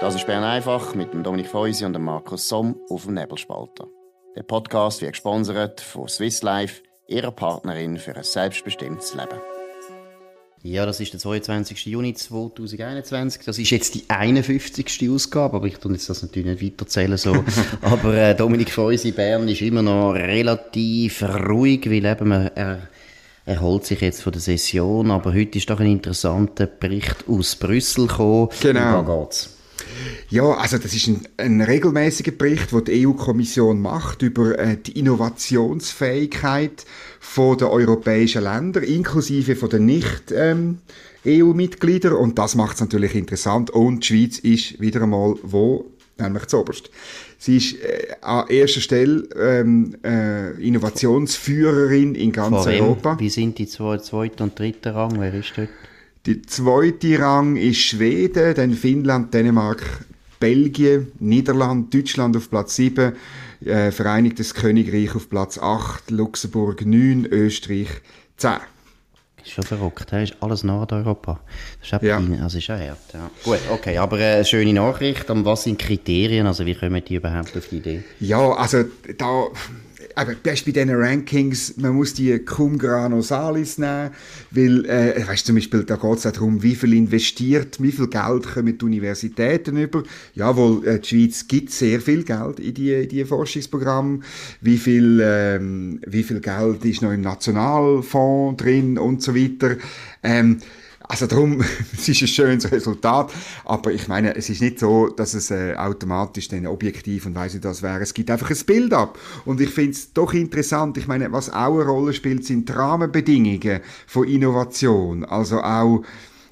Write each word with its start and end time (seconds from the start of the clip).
Das 0.00 0.14
ist 0.14 0.26
Bern 0.26 0.44
einfach 0.44 0.94
mit 0.94 1.12
dem 1.12 1.22
Dominik 1.22 1.48
Feusi 1.48 1.84
und 1.84 1.92
dem 1.92 2.04
Markus 2.04 2.48
Somm 2.48 2.74
auf 2.88 3.04
dem 3.04 3.12
Nebelspalter. 3.12 3.86
Der 4.34 4.42
Podcast 4.44 5.02
wird 5.02 5.12
gesponsert 5.12 5.82
von 5.82 6.08
Swiss 6.08 6.40
Life, 6.40 6.80
ihrer 7.06 7.30
Partnerin 7.30 7.98
für 7.98 8.16
ein 8.16 8.24
selbstbestimmtes 8.24 9.12
Leben. 9.12 9.38
Ja, 10.62 10.86
das 10.86 11.00
ist 11.00 11.12
der 11.12 11.20
22. 11.20 11.84
Juni 11.84 12.14
2021. 12.14 13.44
Das 13.44 13.58
ist 13.58 13.68
jetzt 13.68 13.94
die 13.94 14.04
51. 14.08 15.10
Ausgabe, 15.10 15.56
aber 15.56 15.66
ich 15.66 15.76
tue 15.76 15.92
jetzt 15.92 16.08
das 16.08 16.22
natürlich 16.22 16.48
nicht 16.48 16.72
weiterzählen 16.72 17.18
so. 17.18 17.44
aber 17.82 18.14
äh, 18.14 18.34
Dominik 18.34 18.70
Feusi 18.70 19.12
Bern 19.12 19.48
ist 19.48 19.60
immer 19.60 19.82
noch 19.82 20.12
relativ 20.12 21.22
ruhig, 21.22 21.90
weil 21.90 22.06
eben 22.06 22.28
man, 22.28 22.50
er 22.54 22.88
erholt 23.44 23.84
sich 23.84 24.00
jetzt 24.00 24.22
von 24.22 24.32
der 24.32 24.40
Session. 24.40 25.10
Aber 25.10 25.34
heute 25.34 25.58
ist 25.58 25.68
doch 25.68 25.78
ein 25.78 25.92
interessanter 25.92 26.66
Bericht 26.66 27.28
aus 27.28 27.54
Brüssel 27.54 28.06
gekommen. 28.06 28.48
Genau. 28.62 29.02
Da 29.02 29.20
geht's. 29.20 29.59
Ja, 30.30 30.52
also 30.52 30.78
das 30.78 30.94
ist 30.94 31.08
ein, 31.08 31.26
ein 31.38 31.60
regelmäßiger 31.60 32.30
Bericht, 32.30 32.70
den 32.70 32.84
die 32.84 33.06
EU-Kommission 33.06 33.82
macht 33.82 34.22
über 34.22 34.56
äh, 34.56 34.76
die 34.76 34.96
Innovationsfähigkeit 34.96 36.86
von 37.18 37.58
der 37.58 37.70
europäischen 37.72 38.44
Länder, 38.44 38.80
inklusive 38.80 39.56
von 39.56 39.70
den 39.70 39.86
nicht 39.86 40.32
ähm, 40.32 40.78
EU-Mitgliedern. 41.26 42.12
Und 42.12 42.38
das 42.38 42.54
macht 42.54 42.76
es 42.76 42.80
natürlich 42.80 43.16
interessant. 43.16 43.70
Und 43.70 44.04
die 44.04 44.06
Schweiz 44.06 44.38
ist 44.38 44.80
wieder 44.80 45.02
einmal 45.02 45.34
wo? 45.42 45.86
Nämlich 46.16 46.46
zuoberst. 46.46 46.90
Sie 47.38 47.56
ist 47.56 47.82
äh, 47.82 48.14
an 48.20 48.46
erster 48.48 48.82
Stelle 48.82 49.26
ähm, 49.34 49.96
äh, 50.04 50.50
Innovationsführerin 50.62 52.14
in 52.14 52.30
ganz 52.30 52.66
Europa. 52.66 53.18
Wie 53.18 53.30
sind 53.30 53.58
die 53.58 53.66
zwei, 53.66 53.96
zweite 53.98 54.44
und 54.44 54.56
dritte 54.56 54.94
Rang? 54.94 55.18
Wer 55.18 55.34
ist 55.34 55.54
dort? 55.56 55.70
Der 56.26 56.42
zweite 56.42 57.18
Rang 57.18 57.56
ist 57.56 57.78
Schweden, 57.78 58.54
dann 58.54 58.72
Finnland, 58.74 59.32
Dänemark, 59.32 60.04
Belgien, 60.40 61.12
Niederland, 61.20 61.94
Deutschland 61.94 62.36
auf 62.36 62.50
Platz 62.50 62.74
7, 62.76 63.12
äh, 63.64 63.92
Vereinigtes 63.92 64.54
Königreich 64.54 65.14
auf 65.14 65.28
Platz 65.28 65.58
8, 65.58 66.10
Luxemburg 66.10 66.84
9, 66.84 67.26
Österreich 67.26 67.88
10. 68.38 68.52
Ist 69.44 69.52
schon 69.52 69.64
verrückt, 69.64 70.06
das 70.10 70.30
ist 70.30 70.36
alles 70.40 70.64
Nordeuropa. 70.64 71.40
Das 71.80 71.92
ist 71.92 72.06
ja. 72.06 72.20
Also 72.42 72.58
ist 72.58 72.66
ja 72.66 72.78
hart. 72.78 72.98
Ja. 73.14 73.30
Gut, 73.44 73.60
okay, 73.70 73.96
aber 73.96 74.16
eine 74.16 74.38
äh, 74.38 74.44
schöne 74.44 74.72
Nachricht. 74.72 75.30
Und 75.30 75.44
was 75.44 75.64
sind 75.64 75.78
Kriterien? 75.78 76.46
Also 76.46 76.66
wie 76.66 76.74
kommen 76.74 77.02
die 77.06 77.14
überhaupt 77.14 77.56
auf 77.56 77.68
die 77.68 77.76
Idee? 77.76 78.02
Ja, 78.18 78.52
also 78.52 78.84
da 79.16 79.46
aber 80.14 80.34
bei 80.42 80.54
diesen 80.54 80.90
Rankings, 80.90 81.76
man 81.76 81.94
muss 81.94 82.14
die 82.14 82.38
cum 82.40 82.78
grano 82.78 83.22
salis 83.22 83.78
nehmen, 83.78 84.10
weil, 84.50 84.84
äh, 84.86 85.26
weißt 85.26 85.46
zum 85.46 85.56
Beispiel, 85.56 85.84
da 85.84 85.96
geht 85.96 86.16
es 86.16 86.22
darum, 86.22 86.62
wie 86.62 86.74
viel 86.74 86.94
investiert, 86.94 87.80
wie 87.82 87.92
viel 87.92 88.08
Geld 88.08 88.46
kommen 88.54 88.76
die 88.76 88.84
Universitäten 88.84 89.76
über. 89.76 90.02
Jawohl, 90.34 90.86
äh, 90.86 90.98
die 90.98 91.08
Schweiz 91.08 91.46
gibt 91.46 91.70
sehr 91.70 92.00
viel 92.00 92.24
Geld 92.24 92.60
in 92.60 92.74
die, 92.74 92.92
in 92.92 93.08
die 93.08 93.24
Forschungsprogramme. 93.24 94.20
Wie 94.60 94.78
viel, 94.78 95.20
ähm, 95.22 96.00
wie 96.06 96.22
viel 96.22 96.40
Geld 96.40 96.84
ist 96.84 97.02
noch 97.02 97.12
im 97.12 97.22
Nationalfonds 97.22 98.62
drin 98.62 98.98
und 98.98 99.22
so 99.22 99.34
weiter. 99.34 99.76
Ähm, 100.22 100.58
also 101.10 101.26
darum, 101.26 101.60
es 101.92 102.08
ist 102.08 102.22
ein 102.22 102.28
schönes 102.28 102.70
Resultat, 102.70 103.32
aber 103.64 103.92
ich 103.92 104.06
meine, 104.06 104.36
es 104.36 104.48
ist 104.48 104.62
nicht 104.62 104.78
so, 104.78 105.08
dass 105.08 105.34
es 105.34 105.50
äh, 105.50 105.74
automatisch 105.74 106.46
dann 106.46 106.68
objektiv 106.68 107.26
und 107.26 107.34
weiss 107.34 107.52
nicht 107.52 107.64
das 107.64 107.82
wäre. 107.82 108.00
Es 108.00 108.14
gibt 108.14 108.30
einfach 108.30 108.48
ein 108.48 108.64
Bild 108.64 108.94
ab. 108.94 109.18
Und 109.44 109.60
ich 109.60 109.70
finde 109.70 109.90
es 109.90 110.12
doch 110.12 110.32
interessant, 110.32 110.96
ich 110.98 111.08
meine, 111.08 111.32
was 111.32 111.50
auch 111.50 111.74
eine 111.74 111.84
Rolle 111.84 112.12
spielt, 112.12 112.44
sind 112.46 112.68
die 112.68 112.72
Rahmenbedingungen 112.72 113.80
von 114.06 114.28
Innovation. 114.28 115.24
Also 115.24 115.60
auch 115.60 116.04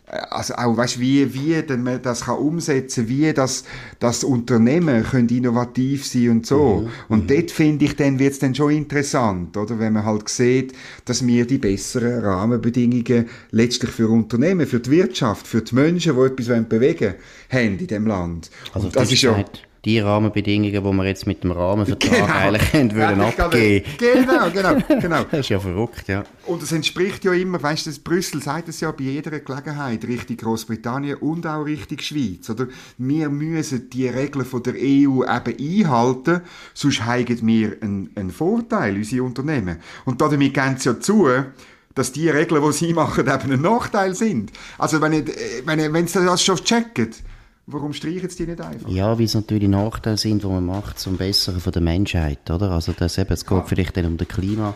also 0.08 0.54
auch, 0.54 0.76
weißt, 0.76 1.00
wie, 1.00 1.34
wie 1.34 1.62
denn 1.62 1.82
man 1.82 2.00
das 2.00 2.22
kann 2.22 2.38
umsetzen, 2.38 3.08
wie 3.08 3.32
das, 3.32 3.64
das 3.98 4.24
Unternehmen 4.24 5.04
können 5.04 5.28
innovativ 5.28 6.06
sein 6.06 6.30
und 6.30 6.46
so. 6.46 6.86
Mhm. 7.08 7.14
Und 7.14 7.24
mhm. 7.24 7.34
dort 7.34 7.50
finde 7.50 7.84
ich, 7.84 7.96
dann 7.96 8.18
wird's 8.18 8.38
dann 8.38 8.54
schon 8.54 8.72
interessant, 8.72 9.56
oder? 9.56 9.78
Wenn 9.78 9.92
man 9.92 10.04
halt 10.04 10.28
sieht, 10.28 10.72
dass 11.04 11.26
wir 11.26 11.46
die 11.46 11.58
besseren 11.58 12.24
Rahmenbedingungen 12.24 13.28
letztlich 13.50 13.90
für 13.90 14.08
Unternehmen, 14.08 14.66
für 14.66 14.80
die 14.80 14.90
Wirtschaft, 14.90 15.46
für 15.46 15.62
die 15.62 15.74
Menschen, 15.74 16.16
die 16.16 16.22
etwas 16.22 16.68
bewegen 16.68 17.00
wollen, 17.00 17.14
haben 17.50 17.78
in 17.78 17.86
dem 17.86 18.06
Land. 18.06 18.50
Also 18.72 18.86
und 18.86 18.96
das 18.96 19.12
ist 19.12 19.22
ja, 19.22 19.44
die 19.88 20.00
Rahmenbedingungen, 20.00 20.70
die 20.70 20.80
wir 20.82 21.06
jetzt 21.06 21.26
mit 21.26 21.42
dem 21.42 21.50
Rahmenvertrag 21.50 22.10
genau. 22.10 22.26
eigentlich 22.26 22.72
haben 22.74 22.94
wollen 22.94 23.20
abgeben. 23.22 23.86
Genau, 23.96 24.50
genau, 24.50 25.00
genau. 25.00 25.24
das 25.30 25.40
ist 25.40 25.48
ja 25.48 25.58
verrückt, 25.58 26.08
ja. 26.08 26.24
Und 26.44 26.62
es 26.62 26.72
entspricht 26.72 27.24
ja 27.24 27.32
immer, 27.32 27.62
weißt 27.62 27.86
du, 27.86 27.92
Brüssel 28.04 28.42
sagt 28.42 28.68
es 28.68 28.80
ja 28.80 28.90
bei 28.90 29.04
jeder 29.04 29.30
Gelegenheit, 29.40 30.04
Richtung 30.04 30.36
Großbritannien 30.36 31.16
und 31.16 31.46
auch 31.46 31.62
Richtung 31.62 31.98
Schweiz, 32.00 32.50
oder? 32.50 32.66
Wir 32.98 33.30
müssen 33.30 33.88
die 33.88 34.08
Regeln 34.08 34.44
von 34.44 34.62
der 34.62 34.74
EU 34.74 35.24
eben 35.24 35.56
einhalten, 35.58 36.42
sonst 36.74 37.06
haben 37.06 37.46
wir 37.46 37.76
einen, 37.80 38.10
einen 38.14 38.30
Vorteil, 38.30 38.94
unsere 38.94 39.22
Unternehmen. 39.22 39.78
Und 40.04 40.20
damit 40.20 40.52
gehen 40.52 40.76
sie 40.76 40.90
ja 40.90 41.00
zu, 41.00 41.28
dass 41.94 42.12
die 42.12 42.28
Regeln, 42.28 42.62
die 42.62 42.72
sie 42.72 42.92
machen, 42.92 43.26
eben 43.26 43.52
ein 43.52 43.62
Nachteil 43.62 44.14
sind. 44.14 44.52
Also 44.76 45.00
wenn, 45.00 45.14
ich, 45.14 45.32
wenn, 45.64 45.94
wenn 45.94 46.06
sie 46.06 46.24
das 46.26 46.44
schon 46.44 46.56
checken, 46.56 47.10
Warum 47.70 47.92
streichen 47.92 48.30
sie 48.30 48.46
die 48.46 48.52
nicht 48.52 48.62
einfach? 48.62 48.88
Ja, 48.88 49.18
weil 49.18 49.26
es 49.26 49.34
natürlich 49.34 49.68
Nachteile 49.68 50.16
sind, 50.16 50.42
die 50.42 50.46
man 50.46 50.64
macht 50.64 50.98
zum 50.98 51.18
Besseren 51.18 51.60
von 51.60 51.70
der 51.70 51.82
Menschheit, 51.82 52.50
oder? 52.50 52.70
Also 52.70 52.94
das 52.98 53.18
eben, 53.18 53.30
es 53.30 53.44
geht 53.44 53.58
ah. 53.58 53.64
vielleicht 53.66 53.94
dann 53.98 54.06
um 54.06 54.16
den 54.16 54.26
Klima. 54.26 54.72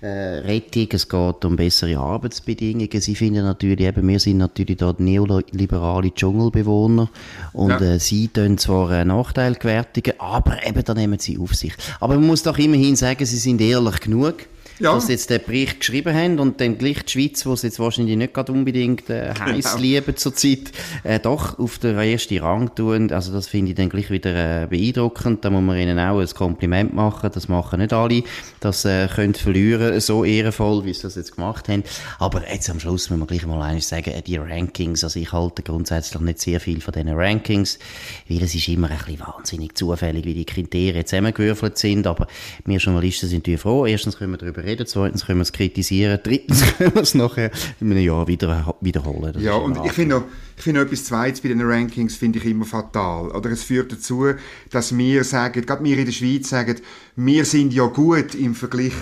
Äh, 0.00 0.38
Rettung, 0.46 0.88
es 0.92 1.06
geht 1.06 1.44
um 1.44 1.56
bessere 1.56 1.98
Arbeitsbedingungen. 1.98 2.98
Sie 3.02 3.14
finden 3.14 3.44
natürlich 3.44 3.86
eben, 3.86 4.08
wir 4.08 4.18
sind 4.18 4.38
natürlich 4.38 4.78
dort 4.78 5.00
neoliberale 5.00 6.14
Dschungelbewohner 6.14 7.10
und 7.52 7.68
ja. 7.68 7.78
äh, 7.78 7.98
sie 7.98 8.28
tun 8.28 8.56
zwar 8.56 8.88
einen 8.88 9.08
Nachteil 9.08 9.56
gewärtigen, 9.56 10.14
aber 10.18 10.66
eben 10.66 10.82
da 10.82 10.94
nehmen 10.94 11.18
sie 11.18 11.36
auf 11.36 11.54
sich. 11.54 11.74
Aber 12.00 12.14
man 12.14 12.26
muss 12.26 12.42
doch 12.42 12.56
immerhin 12.56 12.96
sagen, 12.96 13.26
sie 13.26 13.36
sind 13.36 13.60
ehrlich 13.60 14.00
genug 14.00 14.46
ja. 14.80 14.94
dass 14.94 15.06
sie 15.06 15.12
jetzt 15.12 15.30
den 15.30 15.40
Bericht 15.44 15.80
geschrieben 15.80 16.14
haben 16.14 16.38
und 16.38 16.60
dann 16.60 16.78
gleich 16.78 17.04
die 17.04 17.12
Schweiz, 17.12 17.46
wo 17.46 17.54
sie 17.54 17.68
jetzt 17.68 17.78
wahrscheinlich 17.78 18.16
nicht 18.16 18.34
gerade 18.34 18.52
unbedingt 18.52 19.08
äh, 19.10 19.32
heiß 19.38 19.72
genau. 19.72 19.82
lieben 19.82 20.16
zurzeit, 20.16 20.72
äh, 21.04 21.20
doch 21.20 21.58
auf 21.58 21.78
den 21.78 21.96
ersten 21.96 22.38
Rang 22.38 22.74
tun. 22.74 23.12
Also 23.12 23.32
das 23.32 23.46
finde 23.46 23.70
ich 23.70 23.76
dann 23.76 23.88
gleich 23.88 24.10
wieder 24.10 24.62
äh, 24.62 24.66
beeindruckend. 24.66 25.44
Da 25.44 25.50
muss 25.50 25.62
man 25.62 25.78
ihnen 25.78 25.98
auch 25.98 26.18
ein 26.18 26.28
Kompliment 26.28 26.94
machen. 26.94 27.30
Das 27.32 27.48
machen 27.48 27.80
nicht 27.80 27.92
alle. 27.92 28.22
Das 28.60 28.84
äh, 28.84 29.08
können 29.08 29.34
verlieren, 29.34 30.00
so 30.00 30.24
ehrenvoll, 30.24 30.84
wie 30.84 30.94
sie 30.94 31.02
das 31.02 31.14
jetzt 31.14 31.36
gemacht 31.36 31.68
haben. 31.68 31.84
Aber 32.18 32.50
jetzt 32.50 32.70
am 32.70 32.80
Schluss 32.80 33.10
müssen 33.10 33.20
wir 33.20 33.26
gleich 33.26 33.46
mal 33.46 33.62
eines 33.62 33.88
sagen, 33.88 34.10
äh, 34.10 34.22
die 34.22 34.36
Rankings, 34.36 35.04
also 35.04 35.20
ich 35.20 35.32
halte 35.32 35.62
grundsätzlich 35.62 36.20
nicht 36.22 36.40
sehr 36.40 36.60
viel 36.60 36.80
von 36.80 36.92
diesen 36.92 37.10
Rankings, 37.10 37.78
weil 38.28 38.42
es 38.42 38.54
ist 38.54 38.68
immer 38.68 38.90
ein 38.90 38.98
bisschen 38.98 39.20
wahnsinnig 39.20 39.74
zufällig, 39.74 40.24
wie 40.24 40.34
die 40.34 40.44
Kriterien 40.46 41.04
zusammengewürfelt 41.04 41.78
sind. 41.78 42.06
Aber 42.06 42.26
wir 42.64 42.78
Journalisten 42.78 43.28
sind 43.28 43.40
natürlich 43.40 43.60
froh. 43.60 43.86
Erstens 43.86 44.16
können 44.16 44.32
wir 44.32 44.38
darüber 44.38 44.62
reden, 44.62 44.69
reden, 44.70 44.86
zweitens 44.86 45.26
können 45.26 45.38
wir 45.38 45.42
es 45.42 45.52
kritisieren, 45.52 46.18
drittens 46.22 46.64
können 46.78 46.94
wir 46.94 47.02
es 47.02 47.14
nachher 47.14 47.50
in 47.80 47.90
einem 47.90 48.04
Jahr 48.04 48.26
wieder, 48.26 48.76
wiederholen. 48.80 49.32
Das 49.32 49.42
ja, 49.42 49.54
und 49.54 49.78
ich 49.84 49.92
finde 49.92 50.16
noch, 50.16 50.24
ich 50.56 50.62
finde 50.62 50.82
etwas 50.82 51.04
Zweites 51.04 51.40
bei 51.40 51.48
den 51.48 51.62
Rankings 51.62 52.16
finde 52.16 52.38
ich 52.38 52.44
immer 52.44 52.64
fatal. 52.64 53.30
Oder 53.30 53.50
es 53.50 53.62
führt 53.62 53.92
dazu, 53.92 54.26
dass 54.70 54.96
wir 54.96 55.24
sagen, 55.24 55.64
gerade 55.64 55.84
wir 55.84 55.98
in 55.98 56.04
der 56.04 56.12
Schweiz 56.12 56.48
sagen, 56.48 56.76
wir 57.16 57.44
sind 57.44 57.72
ja 57.72 57.86
gut 57.86 58.34
im 58.34 58.54
Vergleich 58.54 58.92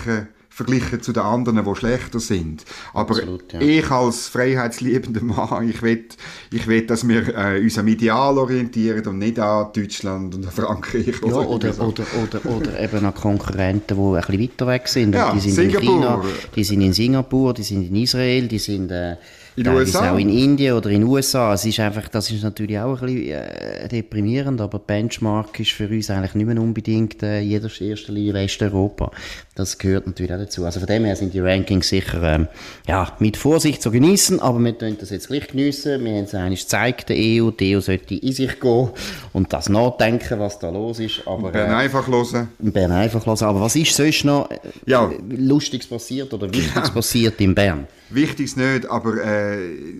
verglichen 0.59 1.01
zu 1.01 1.13
den 1.13 1.23
anderen, 1.23 1.63
die 1.63 1.75
schlechter 1.75 2.19
sind. 2.19 2.65
Aber 2.93 3.11
Absolut, 3.11 3.53
ja. 3.53 3.61
ich 3.61 3.89
als 3.89 4.27
freiheitsliebender 4.27 5.23
Mann, 5.23 5.69
ich 5.69 5.81
will, 5.81 6.05
ich 6.51 6.67
will 6.67 6.85
dass 6.85 7.07
wir 7.07 7.35
äh, 7.35 7.61
uns 7.61 7.77
am 7.77 7.87
Ideal 7.87 8.37
orientieren 8.37 9.05
und 9.07 9.19
nicht 9.19 9.39
an 9.39 9.67
Deutschland 9.73 10.35
und 10.35 10.45
an 10.45 10.51
Frankreich. 10.51 11.15
Ja, 11.25 11.33
oder, 11.33 11.49
oder, 11.49 11.79
oder, 11.79 12.05
oder, 12.21 12.45
oder 12.45 12.79
eben 12.79 13.05
an 13.05 13.13
Konkurrenten, 13.13 13.95
die 13.95 14.17
ein 14.17 14.21
bisschen 14.21 14.41
weiter 14.41 14.67
weg 14.67 14.87
sind. 14.87 15.15
Ja, 15.15 15.31
die 15.33 15.39
sind 15.39 15.55
Singapur. 15.55 15.81
in 15.81 15.87
China, 15.87 16.21
die 16.55 16.63
sind 16.63 16.81
in 16.81 16.93
Singapur, 16.93 17.53
die 17.53 17.63
sind 17.63 17.87
in 17.87 17.95
Israel, 17.95 18.47
die 18.47 18.59
sind... 18.59 18.91
Äh, 18.91 19.15
in 19.59 19.65
den 19.65 19.73
USA? 19.73 20.11
auch 20.11 20.17
in 20.17 20.29
Indien 20.29 20.73
oder 20.73 20.89
in 20.89 21.01
den 21.01 21.09
USA. 21.09 21.53
Es 21.53 21.65
ist 21.65 21.79
einfach, 21.79 22.07
das 22.07 22.31
ist 22.31 22.43
natürlich 22.43 22.79
auch 22.79 23.01
ein 23.01 23.07
bisschen 23.07 23.31
äh, 23.31 23.87
deprimierend, 23.87 24.61
aber 24.61 24.79
Benchmark 24.79 25.59
ist 25.59 25.71
für 25.71 25.87
uns 25.87 26.09
eigentlich 26.09 26.35
nicht 26.35 26.45
mehr 26.45 26.61
unbedingt 26.61 27.21
äh, 27.23 27.39
jeder 27.41 27.69
erster 27.81 28.13
Linie 28.13 28.33
Westeuropa. 28.33 29.11
Das 29.55 29.77
gehört 29.77 30.07
natürlich 30.07 30.31
auch 30.31 30.37
dazu. 30.37 30.63
Also 30.63 30.79
von 30.79 30.87
dem 30.87 31.03
her 31.03 31.15
sind 31.17 31.33
die 31.33 31.41
Rankings 31.41 31.89
sicher 31.89 32.23
ähm, 32.23 32.47
ja, 32.87 33.11
mit 33.19 33.35
Vorsicht 33.35 33.81
zu 33.81 33.91
genießen, 33.91 34.39
aber 34.39 34.57
wir 34.59 34.73
können 34.73 34.97
das 34.97 35.09
jetzt 35.09 35.27
gleich 35.27 35.47
geniessen. 35.47 36.03
Wir 36.03 36.13
haben 36.13 36.23
es 36.23 36.33
eigentlich 36.33 36.61
gezeigt, 36.61 37.09
der 37.09 37.17
EU, 37.17 37.51
die 37.51 37.75
EU 37.75 37.81
sollte 37.81 38.15
in 38.15 38.31
sich 38.31 38.59
gehen 38.59 38.89
und 39.33 39.51
das 39.51 39.67
nachdenken, 39.67 40.39
was 40.39 40.59
da 40.59 40.69
los 40.69 40.99
ist. 40.99 41.27
Aber, 41.27 41.51
Bern 41.51 41.71
äh, 41.71 41.75
einfach 41.75 42.07
hören. 42.07 42.47
Bern 42.59 42.91
einfach 42.91 43.25
hören. 43.25 43.43
Aber 43.43 43.61
was 43.61 43.75
ist 43.75 43.93
sonst 43.93 44.23
noch 44.23 44.49
äh, 44.49 44.59
ja. 44.85 45.11
Lustiges 45.29 45.87
passiert 45.87 46.33
oder 46.33 46.47
Wichtiges 46.47 46.87
ja. 46.87 46.89
passiert 46.89 47.41
in 47.41 47.53
Bern? 47.53 47.87
Wichtiges 48.11 48.55
nicht, 48.55 48.89
aber 48.89 49.23
äh, 49.23 49.48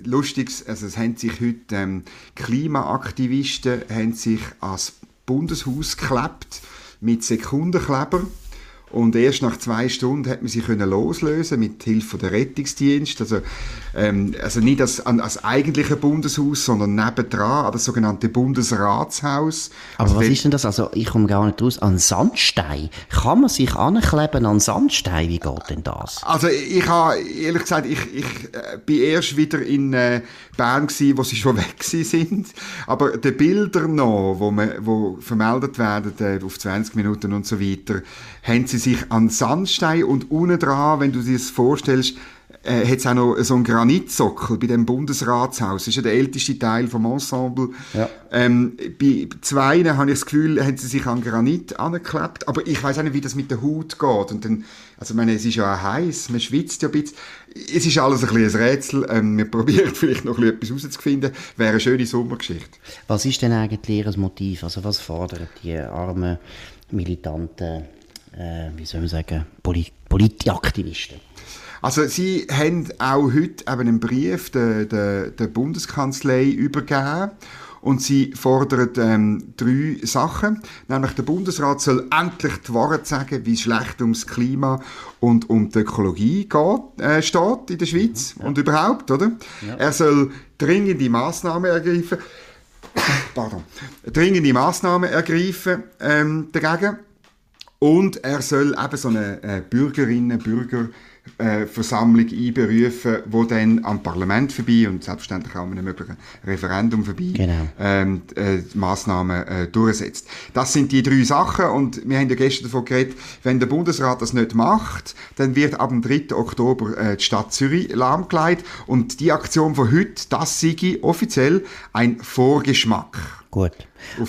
Lustiges, 0.03 0.65
also 0.67 0.85
es 0.87 0.97
haben 0.97 1.15
sich 1.15 1.39
heute 1.39 1.75
ähm, 1.75 2.03
Klimaaktivisten 2.35 3.83
haben 3.89 4.13
sich 4.13 4.41
ans 4.59 4.93
Bundeshaus 5.25 5.97
geklebt 5.97 6.61
mit 7.01 7.23
Sekundenkleber 7.23 8.23
und 8.91 9.15
erst 9.15 9.41
nach 9.43 9.57
zwei 9.57 9.87
Stunden 9.87 10.29
hat 10.29 10.41
man 10.41 10.49
sie 10.49 10.61
können 10.61 10.89
loslösen 10.89 11.59
mit 11.59 11.83
Hilfe 11.83 12.17
der 12.17 12.31
Rettungsdienst. 12.31 13.21
Also, 13.21 13.41
ähm, 13.95 14.33
also 14.41 14.59
nicht 14.61 14.81
als, 14.81 15.05
als 15.05 15.43
eigentliche 15.43 15.95
Bundeshaus, 15.95 16.65
sondern 16.65 16.95
nebendran, 16.95 17.65
an 17.65 17.71
das 17.71 17.85
sogenannte 17.85 18.29
Bundesratshaus. 18.29 19.69
Aber 19.97 20.09
also 20.09 20.19
was 20.19 20.27
ist 20.27 20.43
denn 20.43 20.51
das? 20.51 20.65
Also 20.65 20.89
ich 20.93 21.05
komme 21.05 21.27
gar 21.27 21.45
nicht 21.45 21.61
raus. 21.61 21.77
An 21.79 21.99
Sandstein? 21.99 22.89
Kann 23.09 23.41
man 23.41 23.49
sich 23.49 23.75
ankleben 23.75 24.45
an 24.45 24.59
Sandstein? 24.59 25.29
Wie 25.29 25.39
geht 25.39 25.69
denn 25.69 25.83
das? 25.83 26.23
Also 26.23 26.47
ich 26.47 26.87
habe, 26.87 27.19
ehrlich 27.19 27.61
gesagt, 27.61 27.85
ich, 27.85 27.99
ich 28.13 28.25
äh, 28.53 28.79
bin 28.83 29.01
erst 29.01 29.37
wieder 29.37 29.61
in 29.61 29.93
äh, 29.93 30.21
Bern 30.57 30.87
gewesen, 30.87 31.17
wo 31.17 31.23
sie 31.23 31.35
schon 31.35 31.57
weg 31.57 31.83
sind. 31.83 32.47
Aber 32.87 33.17
die 33.17 33.31
Bilder 33.31 33.87
noch, 33.87 34.35
wo, 34.39 34.49
man, 34.49 34.71
wo 34.79 35.17
vermeldet 35.21 35.77
werden 35.77 36.13
äh, 36.19 36.43
auf 36.43 36.57
20 36.57 36.95
Minuten 36.95 37.33
und 37.33 37.45
so 37.45 37.59
weiter, 37.59 38.01
haben 38.43 38.65
sie 38.65 38.78
sich 38.79 39.11
an 39.11 39.29
Sandstein 39.29 40.03
und 40.03 40.31
unten 40.31 40.59
dran, 40.59 40.99
wenn 40.99 41.11
du 41.11 41.21
dir 41.21 41.33
das 41.33 41.49
vorstellst, 41.49 42.15
äh, 42.63 42.85
hat 42.85 42.97
es 42.97 43.07
auch 43.07 43.13
noch 43.13 43.35
so 43.39 43.55
einen 43.55 43.63
Granitsockel 43.63 44.57
bei 44.57 44.67
dem 44.67 44.85
Bundesratshaus. 44.85 45.83
Das 45.83 45.87
ist 45.87 45.95
ja 45.95 46.01
der 46.01 46.13
älteste 46.13 46.59
Teil 46.59 46.87
vom 46.87 47.05
Ensemble. 47.05 47.69
Ja. 47.93 48.09
Ähm, 48.31 48.75
bei 48.99 49.29
zwei 49.41 49.83
habe 49.83 50.11
ich 50.11 50.19
das 50.19 50.25
Gefühl, 50.25 50.63
haben 50.63 50.77
sie 50.77 50.87
sich 50.87 51.05
an 51.05 51.21
Granit 51.21 51.79
angeklebt. 51.79 52.47
Aber 52.47 52.65
ich 52.67 52.81
weiß 52.83 52.99
auch 52.99 53.03
nicht, 53.03 53.13
wie 53.13 53.21
das 53.21 53.35
mit 53.35 53.49
der 53.49 53.61
Haut 53.61 53.97
geht. 53.97 54.31
Und 54.31 54.43
dann, 54.43 54.65
also 54.97 55.13
ich 55.13 55.15
meine, 55.15 55.33
es 55.33 55.45
ist 55.45 55.55
ja 55.55 55.73
auch 55.73 55.81
heiß, 55.81 56.29
man 56.29 56.39
schwitzt 56.41 56.81
ja 56.81 56.89
ein 56.89 56.91
bisschen. 56.91 57.17
Es 57.55 57.85
ist 57.85 57.97
alles 57.97 58.23
ein 58.23 58.33
bisschen 58.33 58.61
ein 58.61 58.67
Rätsel. 58.67 59.07
Ähm, 59.09 59.37
wir 59.37 59.45
probieren 59.49 59.95
vielleicht 59.95 60.25
noch 60.25 60.37
ein 60.37 60.59
bisschen 60.59 60.75
etwas 60.77 60.83
herauszufinden. 60.83 61.31
Wäre 61.55 61.71
eine 61.71 61.79
schöne 61.79 62.05
Sommergeschichte. 62.05 62.77
Was 63.07 63.25
ist 63.25 63.41
denn 63.41 63.53
eigentlich 63.53 64.05
ihr 64.05 64.17
Motiv? 64.17 64.63
Also 64.63 64.83
was 64.83 64.99
fordern 64.99 65.47
die 65.63 65.77
armen, 65.77 66.37
militanten, 66.91 67.85
äh, 68.33 68.69
wie 68.75 68.85
soll 68.85 69.01
man 69.01 69.09
sagen, 69.09 69.45
Polit 69.63 69.91
Politaktivisten? 70.07 71.19
Also 71.81 72.05
sie 72.07 72.45
haben 72.51 72.87
auch 72.99 73.31
heute 73.33 73.63
eben 73.71 73.79
einen 73.79 73.99
Brief 73.99 74.49
der, 74.49 74.85
der, 74.85 75.29
der 75.29 75.47
Bundeskanzlei 75.47 76.45
übergeben 76.45 77.31
und 77.81 78.01
sie 78.01 78.33
fordern 78.35 78.89
ähm, 78.97 79.53
drei 79.55 79.97
Sachen. 80.05 80.61
Nämlich 80.87 81.11
der 81.13 81.23
Bundesrat 81.23 81.79
soll 81.81 82.07
endlich 82.11 82.57
die 82.67 82.73
Wahrheit 82.73 83.07
sagen, 83.07 83.45
wie 83.45 83.55
schlecht 83.55 84.01
ums 84.01 84.27
Klima 84.27 84.81
und 85.19 85.49
um 85.49 85.69
die 85.69 85.79
Ökologie 85.79 86.49
geht, 86.49 87.01
äh, 87.01 87.21
steht 87.21 87.69
in 87.69 87.77
der 87.77 87.85
Schweiz 87.85 88.35
ja. 88.37 88.45
und 88.45 88.57
überhaupt, 88.57 89.09
oder? 89.11 89.31
Ja. 89.65 89.75
Er 89.75 89.93
soll 89.93 90.31
dringende 90.57 91.09
Maßnahmen 91.09 91.71
ergreifen. 91.71 92.17
Pardon. 93.35 93.63
Dringende 94.05 94.51
Maßnahmen 94.51 95.09
ergreifen 95.09 95.83
ähm, 96.01 96.49
dagegen. 96.51 96.97
Und 97.79 98.23
er 98.25 98.41
soll 98.41 98.75
eben 98.77 98.97
so 98.97 99.07
eine 99.07 99.41
äh, 99.41 99.61
Bürgerinnen, 99.61 100.37
Bürger 100.39 100.89
äh, 101.37 101.65
Versammlung 101.65 102.27
einberufen, 102.29 103.17
wo 103.25 103.43
dann 103.43 103.83
am 103.85 104.01
Parlament 104.03 104.51
vorbei 104.51 104.87
und 104.87 105.03
selbstverständlich 105.03 105.55
auch 105.55 105.63
an 105.63 105.71
einem 105.71 105.85
möglichen 105.85 106.17
Referendum 106.45 107.03
vorbei 107.03 107.31
genau. 107.33 107.67
ähm, 107.79 108.21
äh, 108.35 108.59
Massnahmen 108.73 109.47
äh, 109.47 109.67
durchsetzt. 109.67 110.27
Das 110.53 110.73
sind 110.73 110.91
die 110.91 111.03
drei 111.03 111.23
Sachen 111.23 111.65
und 111.65 112.07
wir 112.07 112.19
haben 112.19 112.29
ja 112.29 112.35
gestern 112.35 112.65
davon 112.65 112.85
geredet, 112.85 113.17
wenn 113.43 113.59
der 113.59 113.67
Bundesrat 113.67 114.21
das 114.21 114.33
nicht 114.33 114.55
macht, 114.55 115.15
dann 115.35 115.55
wird 115.55 115.79
ab 115.79 115.89
dem 115.89 116.01
3. 116.01 116.35
Oktober 116.35 116.97
äh, 116.97 117.17
die 117.17 117.23
Stadt 117.23 117.53
Zürich 117.53 117.93
lahmgelegt 117.93 118.65
und 118.87 119.19
die 119.19 119.31
Aktion 119.31 119.75
von 119.75 119.91
heute, 119.91 120.23
das 120.29 120.59
sei 120.59 120.99
offiziell 121.01 121.63
ein 121.93 122.19
Vorgeschmack. 122.19 123.17
Gut. 123.51 123.73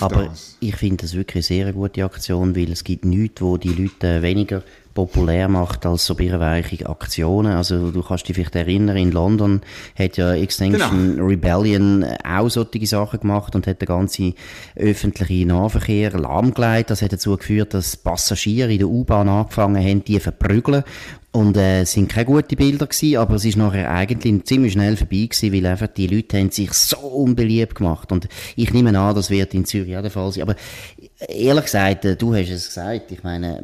Aber 0.00 0.24
das. 0.24 0.56
ich 0.60 0.76
finde 0.76 0.98
das 0.98 1.14
wirklich 1.14 1.50
eine 1.50 1.64
sehr 1.64 1.72
gute 1.72 2.04
Aktion, 2.04 2.56
weil 2.56 2.72
es 2.72 2.84
gibt 2.84 3.04
nichts, 3.04 3.40
wo 3.42 3.56
die 3.58 3.68
Leute 3.68 4.22
weniger 4.22 4.62
populär 4.94 5.48
macht 5.48 5.86
als 5.86 6.06
so 6.06 6.14
birrenweiche 6.14 6.88
Aktionen. 6.88 7.52
Also 7.52 7.90
du 7.90 8.02
kannst 8.02 8.28
dich 8.28 8.34
vielleicht 8.34 8.56
erinnern, 8.56 8.96
in 8.96 9.12
London 9.12 9.60
hat 9.98 10.16
ja 10.16 10.34
Extinction 10.34 11.16
genau. 11.16 11.26
Rebellion 11.26 12.04
auch 12.24 12.48
solche 12.48 12.86
Sachen 12.86 13.20
gemacht 13.20 13.54
und 13.54 13.66
hat 13.66 13.80
den 13.80 13.86
ganzen 13.86 14.34
öffentlichen 14.76 15.48
Nahverkehr 15.48 16.18
lahmgelegt. 16.18 16.90
Das 16.90 17.02
hat 17.02 17.12
dazu 17.12 17.36
geführt, 17.36 17.74
dass 17.74 17.96
Passagiere 17.96 18.72
in 18.72 18.78
der 18.78 18.88
U-Bahn 18.88 19.28
angefangen 19.28 19.84
haben, 19.84 20.04
die 20.04 20.18
verprügeln 20.18 20.84
und 21.32 21.56
äh, 21.56 21.82
es 21.82 21.92
sind 21.92 22.08
keine 22.08 22.24
guten 22.24 22.56
Bilder 22.56 22.88
gewesen, 22.88 23.16
aber 23.16 23.36
es 23.36 23.44
ist 23.44 23.56
nachher 23.56 23.88
eigentlich 23.88 24.44
ziemlich 24.44 24.72
schnell 24.72 24.96
vorbei 24.96 25.28
gewesen, 25.30 25.52
weil 25.52 25.66
einfach 25.66 25.86
die 25.86 26.08
Leute 26.08 26.38
haben 26.38 26.50
sich 26.50 26.72
so 26.72 26.98
unbeliebt 26.98 27.76
gemacht. 27.76 28.10
Und 28.10 28.28
ich 28.56 28.72
nehme 28.72 28.98
an, 28.98 29.14
das 29.14 29.30
wird 29.30 29.54
in 29.54 29.64
Zürich 29.64 29.96
auch 29.96 30.02
der 30.02 30.10
Fall 30.10 30.32
sein. 30.32 30.42
Aber 30.42 30.56
ehrlich 31.28 31.64
gesagt, 31.64 32.04
äh, 32.04 32.16
du 32.16 32.34
hast 32.34 32.50
es 32.50 32.66
gesagt, 32.66 33.12
ich 33.12 33.22
meine, 33.22 33.62